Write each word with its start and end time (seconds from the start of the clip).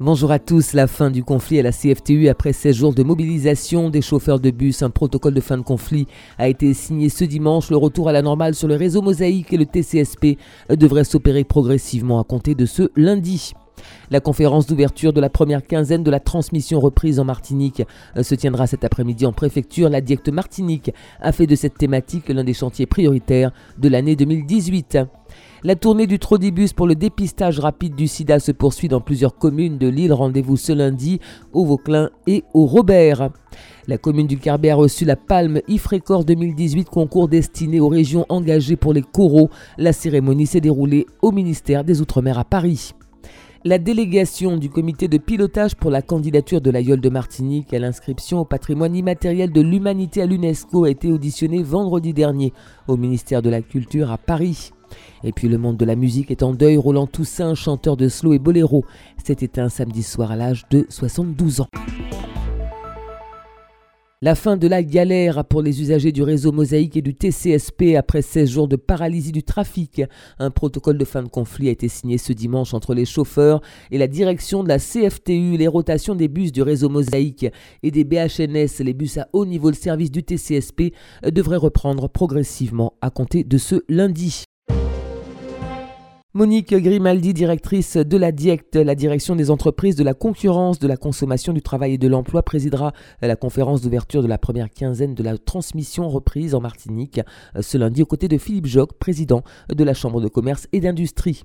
Bonjour 0.00 0.30
à 0.30 0.38
tous. 0.38 0.74
La 0.74 0.86
fin 0.86 1.10
du 1.10 1.24
conflit 1.24 1.58
à 1.58 1.62
la 1.64 1.72
CFTU 1.72 2.28
après 2.28 2.52
16 2.52 2.76
jours 2.76 2.94
de 2.94 3.02
mobilisation 3.02 3.90
des 3.90 4.00
chauffeurs 4.00 4.38
de 4.38 4.52
bus. 4.52 4.82
Un 4.82 4.90
protocole 4.90 5.34
de 5.34 5.40
fin 5.40 5.58
de 5.58 5.64
conflit 5.64 6.06
a 6.38 6.46
été 6.46 6.72
signé 6.72 7.08
ce 7.08 7.24
dimanche. 7.24 7.68
Le 7.68 7.76
retour 7.76 8.08
à 8.08 8.12
la 8.12 8.22
normale 8.22 8.54
sur 8.54 8.68
le 8.68 8.76
réseau 8.76 9.02
Mosaïque 9.02 9.52
et 9.52 9.56
le 9.56 9.66
TCSP 9.66 10.38
devrait 10.70 11.02
s'opérer 11.02 11.42
progressivement 11.42 12.20
à 12.20 12.24
compter 12.24 12.54
de 12.54 12.64
ce 12.64 12.92
lundi. 12.94 13.54
La 14.12 14.20
conférence 14.20 14.68
d'ouverture 14.68 15.12
de 15.12 15.20
la 15.20 15.30
première 15.30 15.66
quinzaine 15.66 16.04
de 16.04 16.12
la 16.12 16.20
transmission 16.20 16.78
reprise 16.78 17.18
en 17.18 17.24
Martinique 17.24 17.82
se 18.22 18.36
tiendra 18.36 18.68
cet 18.68 18.84
après-midi 18.84 19.26
en 19.26 19.32
préfecture. 19.32 19.88
La 19.88 20.00
Diecte 20.00 20.28
Martinique 20.28 20.92
a 21.20 21.32
fait 21.32 21.48
de 21.48 21.56
cette 21.56 21.76
thématique 21.76 22.28
l'un 22.28 22.44
des 22.44 22.54
chantiers 22.54 22.86
prioritaires 22.86 23.50
de 23.78 23.88
l'année 23.88 24.14
2018. 24.14 24.98
La 25.64 25.74
tournée 25.74 26.06
du 26.06 26.20
Trodibus 26.20 26.72
pour 26.72 26.86
le 26.86 26.94
dépistage 26.94 27.58
rapide 27.58 27.96
du 27.96 28.06
sida 28.06 28.38
se 28.38 28.52
poursuit 28.52 28.86
dans 28.86 29.00
plusieurs 29.00 29.36
communes 29.36 29.76
de 29.76 29.88
l'île. 29.88 30.12
Rendez-vous 30.12 30.56
ce 30.56 30.70
lundi 30.70 31.18
au 31.52 31.64
Vauclin 31.64 32.10
et 32.28 32.44
au 32.54 32.64
Robert. 32.64 33.30
La 33.88 33.98
commune 33.98 34.28
du 34.28 34.38
Carbet 34.38 34.70
a 34.70 34.76
reçu 34.76 35.04
la 35.04 35.16
palme 35.16 35.60
IFRECOR 35.66 36.24
2018, 36.24 36.88
concours 36.88 37.26
destiné 37.26 37.80
aux 37.80 37.88
régions 37.88 38.24
engagées 38.28 38.76
pour 38.76 38.92
les 38.92 39.02
coraux. 39.02 39.50
La 39.78 39.92
cérémonie 39.92 40.46
s'est 40.46 40.60
déroulée 40.60 41.06
au 41.22 41.32
ministère 41.32 41.82
des 41.82 42.00
Outre-mer 42.00 42.38
à 42.38 42.44
Paris. 42.44 42.92
La 43.64 43.78
délégation 43.78 44.58
du 44.58 44.70
comité 44.70 45.08
de 45.08 45.18
pilotage 45.18 45.74
pour 45.74 45.90
la 45.90 46.02
candidature 46.02 46.60
de 46.60 46.70
l'aïeul 46.70 47.00
de 47.00 47.08
Martinique 47.08 47.74
à 47.74 47.80
l'inscription 47.80 48.38
au 48.38 48.44
patrimoine 48.44 48.94
immatériel 48.94 49.50
de 49.50 49.60
l'humanité 49.60 50.22
à 50.22 50.26
l'UNESCO 50.26 50.84
a 50.84 50.90
été 50.90 51.10
auditionnée 51.10 51.64
vendredi 51.64 52.12
dernier 52.12 52.52
au 52.86 52.96
ministère 52.96 53.42
de 53.42 53.50
la 53.50 53.60
Culture 53.60 54.12
à 54.12 54.18
Paris. 54.18 54.70
Et 55.24 55.32
puis 55.32 55.48
le 55.48 55.58
monde 55.58 55.76
de 55.76 55.84
la 55.84 55.96
musique 55.96 56.30
est 56.30 56.42
en 56.42 56.52
deuil. 56.52 56.76
Roland 56.76 57.06
Toussaint, 57.06 57.54
chanteur 57.54 57.96
de 57.96 58.08
slow 58.08 58.32
et 58.32 58.38
boléro, 58.38 58.84
s'est 59.24 59.36
éteint 59.40 59.68
samedi 59.68 60.02
soir 60.02 60.30
à 60.30 60.36
l'âge 60.36 60.64
de 60.70 60.86
72 60.88 61.60
ans. 61.60 61.68
La 64.20 64.34
fin 64.34 64.56
de 64.56 64.66
la 64.66 64.82
galère 64.82 65.44
pour 65.44 65.62
les 65.62 65.80
usagers 65.80 66.10
du 66.10 66.24
réseau 66.24 66.50
Mosaïque 66.50 66.96
et 66.96 67.02
du 67.02 67.14
TCSP 67.14 67.94
après 67.96 68.20
16 68.20 68.50
jours 68.50 68.66
de 68.66 68.74
paralysie 68.74 69.30
du 69.30 69.44
trafic. 69.44 70.02
Un 70.40 70.50
protocole 70.50 70.98
de 70.98 71.04
fin 71.04 71.22
de 71.22 71.28
conflit 71.28 71.68
a 71.68 71.70
été 71.70 71.86
signé 71.86 72.18
ce 72.18 72.32
dimanche 72.32 72.74
entre 72.74 72.94
les 72.94 73.04
chauffeurs 73.04 73.60
et 73.92 73.98
la 73.98 74.08
direction 74.08 74.64
de 74.64 74.68
la 74.68 74.80
CFTU. 74.80 75.56
Les 75.56 75.68
rotations 75.68 76.16
des 76.16 76.26
bus 76.26 76.50
du 76.50 76.62
réseau 76.62 76.88
Mosaïque 76.88 77.46
et 77.84 77.92
des 77.92 78.02
BHNS, 78.02 78.82
les 78.82 78.92
bus 78.92 79.18
à 79.18 79.28
haut 79.32 79.46
niveau 79.46 79.70
de 79.70 79.76
service 79.76 80.10
du 80.10 80.24
TCSP, 80.24 80.94
devraient 81.22 81.56
reprendre 81.56 82.08
progressivement 82.08 82.94
à 83.00 83.10
compter 83.10 83.44
de 83.44 83.56
ce 83.56 83.84
lundi. 83.88 84.42
Monique 86.34 86.74
Grimaldi, 86.74 87.32
directrice 87.32 87.96
de 87.96 88.16
la 88.18 88.32
DIECT, 88.32 88.76
la 88.76 88.94
direction 88.94 89.34
des 89.34 89.50
entreprises 89.50 89.96
de 89.96 90.04
la 90.04 90.12
concurrence, 90.12 90.78
de 90.78 90.86
la 90.86 90.98
consommation, 90.98 91.54
du 91.54 91.62
travail 91.62 91.94
et 91.94 91.98
de 91.98 92.06
l'emploi, 92.06 92.42
présidera 92.42 92.92
la 93.22 93.34
conférence 93.34 93.80
d'ouverture 93.80 94.22
de 94.22 94.28
la 94.28 94.36
première 94.36 94.68
quinzaine 94.68 95.14
de 95.14 95.22
la 95.22 95.38
transmission 95.38 96.10
reprise 96.10 96.54
en 96.54 96.60
Martinique 96.60 97.22
ce 97.58 97.78
lundi 97.78 98.02
aux 98.02 98.06
côtés 98.06 98.28
de 98.28 98.36
Philippe 98.36 98.66
Joc, 98.66 98.92
président 98.98 99.42
de 99.70 99.82
la 99.82 99.94
Chambre 99.94 100.20
de 100.20 100.28
commerce 100.28 100.68
et 100.72 100.80
d'industrie. 100.80 101.44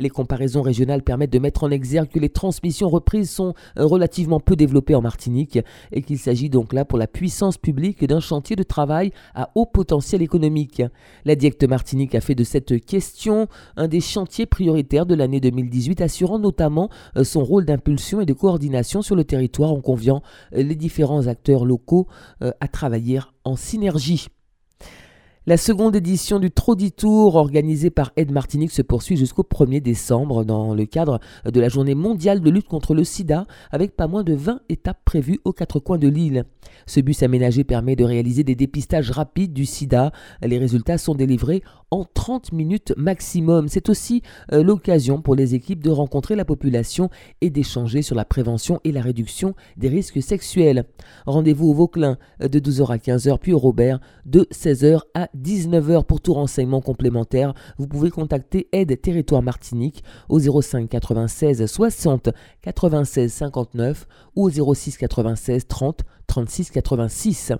Les 0.00 0.10
comparaisons 0.10 0.62
régionales 0.62 1.04
permettent 1.04 1.32
de 1.32 1.38
mettre 1.38 1.62
en 1.62 1.70
exergue 1.70 2.08
que 2.08 2.18
les 2.18 2.28
transmissions 2.28 2.88
reprises 2.88 3.30
sont 3.30 3.54
relativement 3.76 4.40
peu 4.40 4.56
développées 4.56 4.96
en 4.96 5.00
Martinique 5.00 5.60
et 5.92 6.02
qu'il 6.02 6.18
s'agit 6.18 6.50
donc 6.50 6.72
là 6.72 6.84
pour 6.84 6.98
la 6.98 7.06
puissance 7.06 7.56
publique 7.56 8.04
d'un 8.04 8.20
chantier 8.20 8.56
de 8.56 8.64
travail 8.64 9.12
à 9.36 9.50
haut 9.54 9.64
potentiel 9.64 10.22
économique. 10.22 10.82
La 11.24 11.36
DIECT 11.36 11.68
Martinique 11.68 12.16
a 12.16 12.20
fait 12.20 12.34
de 12.34 12.42
cette 12.42 12.84
question 12.84 13.46
un 13.76 13.86
des 13.86 14.00
chantiers 14.00 14.23
prioritaire 14.48 15.06
de 15.06 15.14
l'année 15.14 15.40
2018, 15.40 16.00
assurant 16.00 16.38
notamment 16.38 16.90
euh, 17.16 17.24
son 17.24 17.44
rôle 17.44 17.64
d'impulsion 17.64 18.20
et 18.20 18.26
de 18.26 18.32
coordination 18.32 19.02
sur 19.02 19.16
le 19.16 19.24
territoire 19.24 19.72
en 19.72 19.80
conviant 19.80 20.22
euh, 20.54 20.62
les 20.62 20.74
différents 20.74 21.26
acteurs 21.26 21.64
locaux 21.64 22.06
euh, 22.42 22.50
à 22.60 22.68
travailler 22.68 23.20
en 23.44 23.56
synergie. 23.56 24.28
La 25.46 25.58
seconde 25.58 25.94
édition 25.94 26.38
du 26.38 26.50
Trodi 26.50 26.90
Tour 26.90 27.34
organisée 27.34 27.90
par 27.90 28.12
Aide 28.16 28.32
Martinique 28.32 28.70
se 28.70 28.80
poursuit 28.80 29.18
jusqu'au 29.18 29.42
1er 29.42 29.82
décembre 29.82 30.42
dans 30.42 30.72
le 30.72 30.86
cadre 30.86 31.20
de 31.44 31.60
la 31.60 31.68
journée 31.68 31.94
mondiale 31.94 32.40
de 32.40 32.48
lutte 32.48 32.66
contre 32.66 32.94
le 32.94 33.04
sida 33.04 33.44
avec 33.70 33.94
pas 33.94 34.06
moins 34.06 34.24
de 34.24 34.32
20 34.32 34.60
étapes 34.70 35.04
prévues 35.04 35.40
aux 35.44 35.52
quatre 35.52 35.80
coins 35.80 35.98
de 35.98 36.08
l'île. 36.08 36.46
Ce 36.86 37.00
bus 37.00 37.22
aménagé 37.22 37.62
permet 37.62 37.94
de 37.94 38.04
réaliser 38.04 38.42
des 38.42 38.54
dépistages 38.54 39.10
rapides 39.10 39.52
du 39.52 39.66
sida. 39.66 40.12
Les 40.40 40.56
résultats 40.56 40.96
sont 40.96 41.14
délivrés 41.14 41.62
en 41.90 42.06
30 42.06 42.52
minutes 42.52 42.94
maximum. 42.96 43.68
C'est 43.68 43.90
aussi 43.90 44.22
euh, 44.52 44.62
l'occasion 44.62 45.20
pour 45.20 45.34
les 45.34 45.54
équipes 45.54 45.82
de 45.84 45.90
rencontrer 45.90 46.36
la 46.36 46.46
population 46.46 47.10
et 47.42 47.50
d'échanger 47.50 48.00
sur 48.00 48.16
la 48.16 48.24
prévention 48.24 48.80
et 48.82 48.92
la 48.92 49.02
réduction 49.02 49.54
des 49.76 49.88
risques 49.88 50.22
sexuels. 50.22 50.86
Rendez-vous 51.26 51.68
au 51.68 51.74
Vauclin 51.74 52.16
de 52.40 52.58
12h 52.58 52.90
à 52.90 52.96
15h 52.96 53.38
puis 53.38 53.52
au 53.52 53.58
Robert 53.58 54.00
de 54.24 54.48
16h 54.50 55.00
à 55.12 55.28
19h 55.36 56.04
pour 56.04 56.20
tout 56.20 56.34
renseignement 56.34 56.80
complémentaire. 56.80 57.54
Vous 57.78 57.86
pouvez 57.86 58.10
contacter 58.10 58.68
Aide 58.72 59.00
Territoire 59.00 59.42
Martinique 59.42 60.04
au 60.28 60.38
05 60.38 60.88
96 60.88 61.66
60 61.66 62.30
96 62.62 63.32
59 63.32 64.06
ou 64.36 64.48
au 64.48 64.74
06 64.74 64.96
96 64.96 65.66
30 65.66 66.02
36 66.26 66.70
86. 66.70 67.52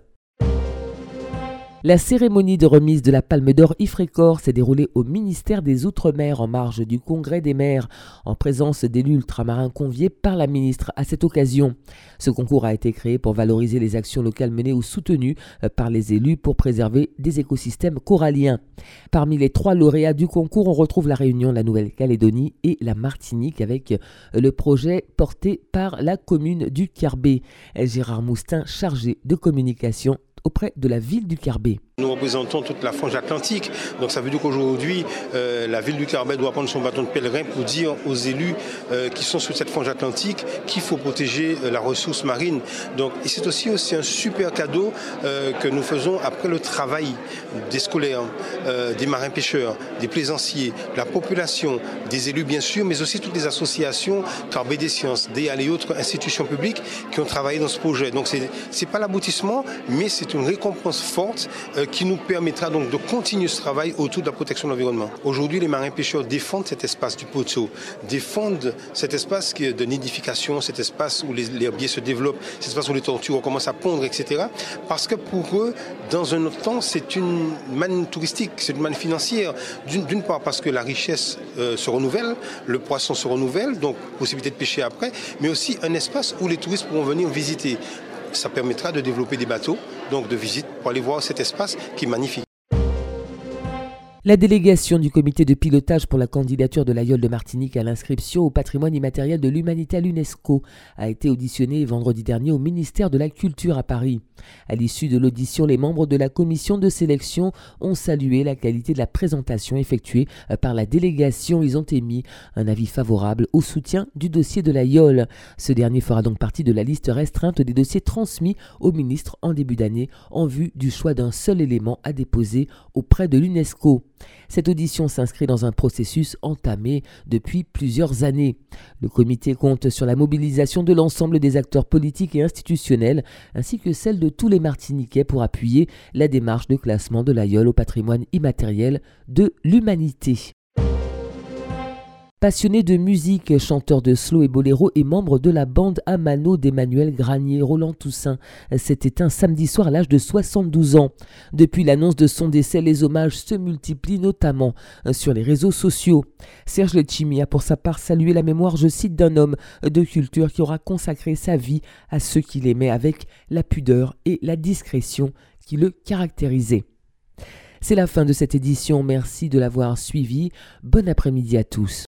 La 1.87 1.99
cérémonie 1.99 2.57
de 2.57 2.65
remise 2.65 3.03
de 3.03 3.11
la 3.11 3.21
Palme 3.21 3.53
d'Or 3.53 3.75
Ifrécor 3.79 4.41
s'est 4.41 4.55
déroulée 4.55 4.89
au 4.95 5.05
ministère 5.05 5.61
des 5.61 5.85
Outre-mer 5.85 6.41
en 6.41 6.47
marge 6.47 6.81
du 6.87 6.99
Congrès 6.99 7.43
des 7.43 7.53
maires, 7.53 7.91
en 8.25 8.35
présence 8.35 8.87
d'élus 8.87 9.17
ultramarins 9.17 9.69
conviés 9.69 10.09
par 10.09 10.35
la 10.35 10.47
ministre 10.47 10.93
à 10.97 11.05
cette 11.05 11.25
occasion. 11.25 11.75
Ce 12.19 12.31
concours 12.31 12.65
a 12.65 12.73
été 12.73 12.91
créé 12.95 13.19
pour 13.19 13.35
valoriser 13.35 13.81
les 13.81 13.97
actions 13.97 14.23
locales 14.23 14.51
menées 14.51 14.73
ou 14.73 14.81
soutenues 14.81 15.37
euh, 15.63 15.69
par 15.69 15.91
les 15.91 16.15
élus 16.15 16.39
pour 16.39 16.57
préserver 16.57 17.11
des 17.19 17.39
écosystèmes 17.39 18.01
coralliens. 18.01 18.61
Parmi 19.11 19.37
les 19.37 19.51
trois 19.51 19.75
lauréats 19.75 20.15
du 20.15 20.27
concours, 20.27 20.69
on 20.69 20.73
retrouve 20.73 21.07
la 21.07 21.17
Réunion, 21.17 21.53
la 21.53 21.65
Nouvelle-Calédonie 21.65 22.55
et 22.63 22.79
la 22.81 22.95
Martinique 22.95 23.61
avec 23.61 23.93
euh, 23.93 23.99
le 24.33 24.53
projet 24.53 25.05
porté 25.19 25.61
par 25.71 26.01
la 26.01 26.17
commune 26.17 26.71
du 26.71 26.89
Carbet. 26.89 27.43
Gérard 27.77 28.23
Moustin, 28.23 28.65
chargé 28.65 29.19
de 29.27 29.35
communication 29.35 30.17
auprès 30.45 30.73
de 30.77 30.89
la 30.89 30.99
ville 30.99 31.27
du 31.27 31.37
Carbet. 31.37 31.81
Nous 31.97 32.11
représentons 32.11 32.61
toute 32.61 32.83
la 32.83 32.91
frange 32.91 33.15
atlantique, 33.15 33.71
donc 34.01 34.11
ça 34.11 34.21
veut 34.21 34.29
dire 34.29 34.41
qu'aujourd'hui, 34.41 35.07
euh, 35.33 35.69
la 35.69 35.81
ville 35.81 35.97
du 35.97 36.07
Carbet 36.07 36.37
doit 36.37 36.51
prendre 36.51 36.69
son 36.69 36.81
bâton 36.81 37.05
de 37.05 37.07
pèlerin 37.07 37.45
pour 37.45 37.63
dire 37.63 37.95
aux 38.05 38.17
élus 38.17 38.57
euh, 38.91 39.09
qui 39.11 39.23
sont 39.23 39.39
sur 39.39 39.57
cette 39.57 39.71
frange 39.71 39.87
atlantique 39.87 40.45
qu'il 40.67 40.83
faut 40.83 40.97
protéger 40.97 41.57
euh, 41.63 41.71
la 41.71 41.79
ressource 41.79 42.25
marine. 42.25 42.59
Donc, 42.97 43.13
c'est 43.25 43.47
aussi, 43.47 43.71
aussi 43.71 43.95
un 43.95 44.03
super 44.03 44.53
cadeau 44.53 44.93
que 45.23 45.69
nous 45.69 45.85
faisons 45.85 46.19
après 46.25 46.49
le 46.49 46.59
travail 46.59 47.07
des 47.71 47.79
scolaires, 47.79 48.23
des 48.99 49.07
marins-pêcheurs, 49.07 49.77
des 50.01 50.09
plaisanciers, 50.09 50.71
de 50.71 50.97
la 50.97 51.05
population, 51.05 51.81
des 52.11 52.29
élus 52.29 52.45
bien 52.45 52.61
sûr, 52.61 52.85
mais 52.85 53.01
aussi 53.03 53.21
toutes 53.21 53.35
les 53.35 53.47
associations, 53.47 54.25
Carbet 54.51 54.77
des 54.77 54.89
sciences, 54.89 55.31
DEAL 55.31 55.61
et 55.61 55.69
autres 55.69 55.97
institutions 55.97 56.45
publiques 56.45 56.83
qui 57.13 57.21
ont 57.21 57.25
travaillé 57.25 57.59
dans 57.59 57.69
ce 57.69 57.79
projet. 57.79 58.11
Donc, 58.11 58.27
ce 58.27 58.37
n'est 58.37 58.91
pas 58.91 58.99
l'aboutissement, 58.99 59.65
mais 59.89 60.09
c'est 60.09 60.35
une 60.35 60.45
récompense 60.45 61.01
forte 61.01 61.49
qui 61.91 62.05
nous 62.05 62.17
permettra 62.17 62.71
donc 62.71 62.91
de 62.91 62.97
continuer 62.97 63.49
ce 63.49 63.61
travail 63.61 63.95
autour 63.99 64.23
de 64.23 64.27
la 64.27 64.33
protection 64.33 64.69
de 64.69 64.73
l'environnement. 64.73 65.11
Aujourd'hui, 65.25 65.61
les 65.61 65.69
marins-pêcheurs 65.69 66.25
défendent 66.25 66.67
cet 66.67 66.85
espace 66.85 67.17
du 67.17 67.25
poteau, 67.25 67.69
défendent 68.09 68.75
cet 68.93 69.15
espace 69.15 69.55
de 69.55 69.85
nidification, 69.85 70.61
cet 70.61 70.79
espace 70.79 71.25
où 71.29 71.33
les, 71.33 71.63
herbiers 71.63 71.89
se 71.89 72.01
développent, 72.01 72.43
cet 72.61 72.69
espace 72.69 72.89
où 72.89 72.95
les 72.95 73.01
tortues 73.01 73.33
recommencent 73.33 73.69
à 73.69 73.73
pondre, 73.73 74.05
etc. 74.05 74.45
Parce 74.89 75.07
que 75.07 75.15
pour 75.15 75.57
eux, 75.57 75.75
dans 76.11 76.35
un 76.35 76.45
autre 76.47 76.61
temps, 76.61 76.81
c'est 76.81 77.17
une 77.17 77.51
manne 77.73 78.07
touristique, 78.07 78.53
c'est 78.57 78.73
une 78.73 78.83
manne 78.83 78.95
financière. 78.95 79.55
D'une 79.87 80.23
part 80.23 80.41
parce 80.41 80.61
que 80.61 80.71
la 80.71 80.83
richesse 80.83 81.39
euh, 81.59 81.77
se 81.77 81.91
renouvelle, 81.91 82.37
le 82.67 82.79
poisson 82.79 83.15
se 83.15 83.29
renouvelle, 83.29 83.79
donc 83.79 83.97
possibilité 84.19 84.51
de 84.51 84.57
pêcher 84.57 84.83
après, 84.83 85.13
mais 85.41 85.49
aussi 85.49 85.79
un 85.83 85.95
espace 85.95 86.35
où 86.41 86.49
les 86.49 86.57
touristes 86.57 86.87
pourront 86.87 87.05
venir 87.05 87.29
visiter 87.29 87.79
ça 88.37 88.49
permettra 88.49 88.93
de 88.93 89.01
développer 89.01 89.37
des 89.37 89.47
bateaux, 89.47 89.79
donc 90.11 90.29
de 90.29 90.37
visite, 90.37 90.67
pour 90.81 90.91
aller 90.91 91.01
voir 91.01 91.23
cet 91.23 91.41
espace 91.41 91.77
qui 91.97 92.05
est 92.05 92.09
magnifique. 92.09 92.44
La 94.27 94.39
délégation 94.39 94.99
du 94.99 95.11
comité 95.11 95.45
de 95.45 95.53
pilotage 95.53 96.07
pour 96.07 96.19
la 96.19 96.27
candidature 96.27 96.87
de 96.87 96.95
l'aïeul 96.95 97.21
de 97.21 97.29
Martinique 97.29 97.77
à 97.77 97.83
l'inscription 97.83 98.45
au 98.45 98.49
patrimoine 98.49 98.95
immatériel 98.95 99.39
de 99.39 99.51
l'humanité 99.51 99.99
à 99.99 100.01
l'UNESCO 100.01 100.63
a 100.97 101.11
été 101.11 101.29
auditionnée 101.29 101.85
vendredi 101.85 102.25
dernier 102.25 102.51
au 102.51 102.59
ministère 102.59 103.11
de 103.11 103.19
la 103.19 103.29
Culture 103.29 103.77
à 103.77 103.83
Paris. 103.83 104.23
À 104.67 104.77
l'issue 104.77 105.09
de 105.09 105.19
l'audition, 105.19 105.67
les 105.67 105.77
membres 105.77 106.07
de 106.07 106.17
la 106.17 106.31
commission 106.31 106.79
de 106.79 106.89
sélection 106.89 107.53
ont 107.83 107.95
salué 107.95 108.45
la 108.45 108.57
qualité 108.57 108.95
de 108.95 108.99
la 108.99 109.07
présentation 109.07 109.77
effectuée 109.77 110.27
par 110.63 110.73
la 110.73 110.87
délégation. 110.87 111.63
Ils 111.63 111.77
ont 111.77 111.85
émis 111.85 112.23
un 112.57 112.67
avis 112.67 112.87
favorable 112.87 113.47
au 113.53 113.61
soutien 113.61 114.07
du 114.17 114.31
dossier 114.31 114.63
de 114.63 114.73
l'aïeul. 114.73 115.29
Ce 115.59 115.75
dernier 115.75 116.01
fera 116.01 116.23
donc 116.23 116.39
partie 116.39 116.65
de 116.65 116.73
la 116.73 116.83
liste 116.83 117.11
restreinte 117.13 117.61
des 117.61 117.75
dossiers 117.75 118.01
transmis 118.01 118.57
au 118.81 118.91
ministre 118.91 119.37
en 119.43 119.53
début 119.53 119.77
d'année 119.77 120.09
en 120.31 120.47
vue 120.47 120.73
du 120.75 120.91
choix 120.91 121.13
d'un 121.13 121.31
seul 121.31 121.61
élément 121.61 121.99
à 122.05 122.15
déposer 122.15 122.69
auprès 122.95 123.29
de 123.29 123.37
l'UNESCO. 123.37 124.03
Cette 124.49 124.69
audition 124.69 125.09
s'inscrit 125.09 125.47
dans 125.47 125.65
un 125.65 125.73
processus 125.73 126.37
entamé 126.43 127.03
depuis 127.27 127.65
plusieurs 127.65 128.25
années. 128.25 128.57
Le 129.01 129.09
comité 129.09 129.55
compte 129.55 129.91
sur 129.91 130.07
la 130.07 130.17
mobilisation 130.17 130.83
de 130.83 130.93
l'ensemble 130.93 131.39
des 131.39 131.57
acteurs 131.57 131.87
politiques 131.87 132.37
et 132.37 132.43
institutionnels, 132.43 133.25
ainsi 133.55 133.79
que 133.79 133.93
celle 133.93 134.19
de 134.19 134.29
tous 134.29 134.49
les 134.49 134.61
Martiniquais 134.61 135.25
pour 135.25 135.43
appuyer 135.43 135.89
la 136.13 136.29
démarche 136.29 136.69
de 136.69 136.77
classement 136.77 137.25
de 137.25 137.33
l'aïeul 137.33 137.69
au 137.69 137.73
patrimoine 137.73 138.25
immatériel 138.33 139.01
de 139.29 139.55
l'humanité. 139.65 140.55
Passionné 142.45 142.83
de 142.83 142.99
musique, 142.99 143.57
chanteur 143.57 144.03
de 144.03 144.15
slow 144.15 144.43
et 144.43 144.49
boléro 144.49 144.91
et 144.95 145.03
membre 145.03 145.39
de 145.39 145.49
la 145.49 145.65
bande 145.65 146.03
Amano 146.05 146.59
d'Emmanuel 146.59 147.15
Granier, 147.15 147.63
Roland 147.63 147.95
Toussaint 147.95 148.37
s'est 148.77 148.99
éteint 149.05 149.31
samedi 149.31 149.67
soir 149.67 149.87
à 149.87 149.91
l'âge 149.91 150.11
de 150.11 150.19
72 150.19 150.97
ans. 150.97 151.13
Depuis 151.55 151.85
l'annonce 151.85 152.17
de 152.17 152.27
son 152.27 152.51
décès, 152.51 152.83
les 152.83 153.03
hommages 153.03 153.39
se 153.39 153.55
multiplient 153.55 154.19
notamment 154.19 154.75
sur 155.13 155.33
les 155.33 155.41
réseaux 155.41 155.71
sociaux. 155.71 156.23
Serge 156.67 156.93
Letchimi 156.93 157.41
a 157.41 157.47
pour 157.47 157.63
sa 157.63 157.79
part 157.79 157.99
salué 157.99 158.35
la 158.35 158.43
mémoire, 158.43 158.77
je 158.77 158.89
cite, 158.89 159.17
d'un 159.17 159.39
homme 159.39 159.57
de 159.83 160.03
culture 160.03 160.53
qui 160.53 160.61
aura 160.61 160.77
consacré 160.77 161.37
sa 161.37 161.57
vie 161.57 161.81
à 162.11 162.21
ceux 162.21 162.43
qu'il 162.43 162.67
aimait 162.67 162.91
avec 162.91 163.25
la 163.49 163.63
pudeur 163.63 164.17
et 164.27 164.39
la 164.43 164.57
discrétion 164.57 165.33
qui 165.67 165.79
le 165.79 165.89
caractérisaient. 165.89 166.85
C'est 167.87 167.95
la 167.95 168.07
fin 168.07 168.25
de 168.25 168.33
cette 168.33 168.55
édition, 168.55 169.03
merci 169.03 169.51
de 169.51 169.59
l'avoir 169.59 169.99
suivi. 169.99 170.51
Bon 170.83 171.07
après-midi 171.07 171.59
à 171.59 171.65
tous. 171.65 172.07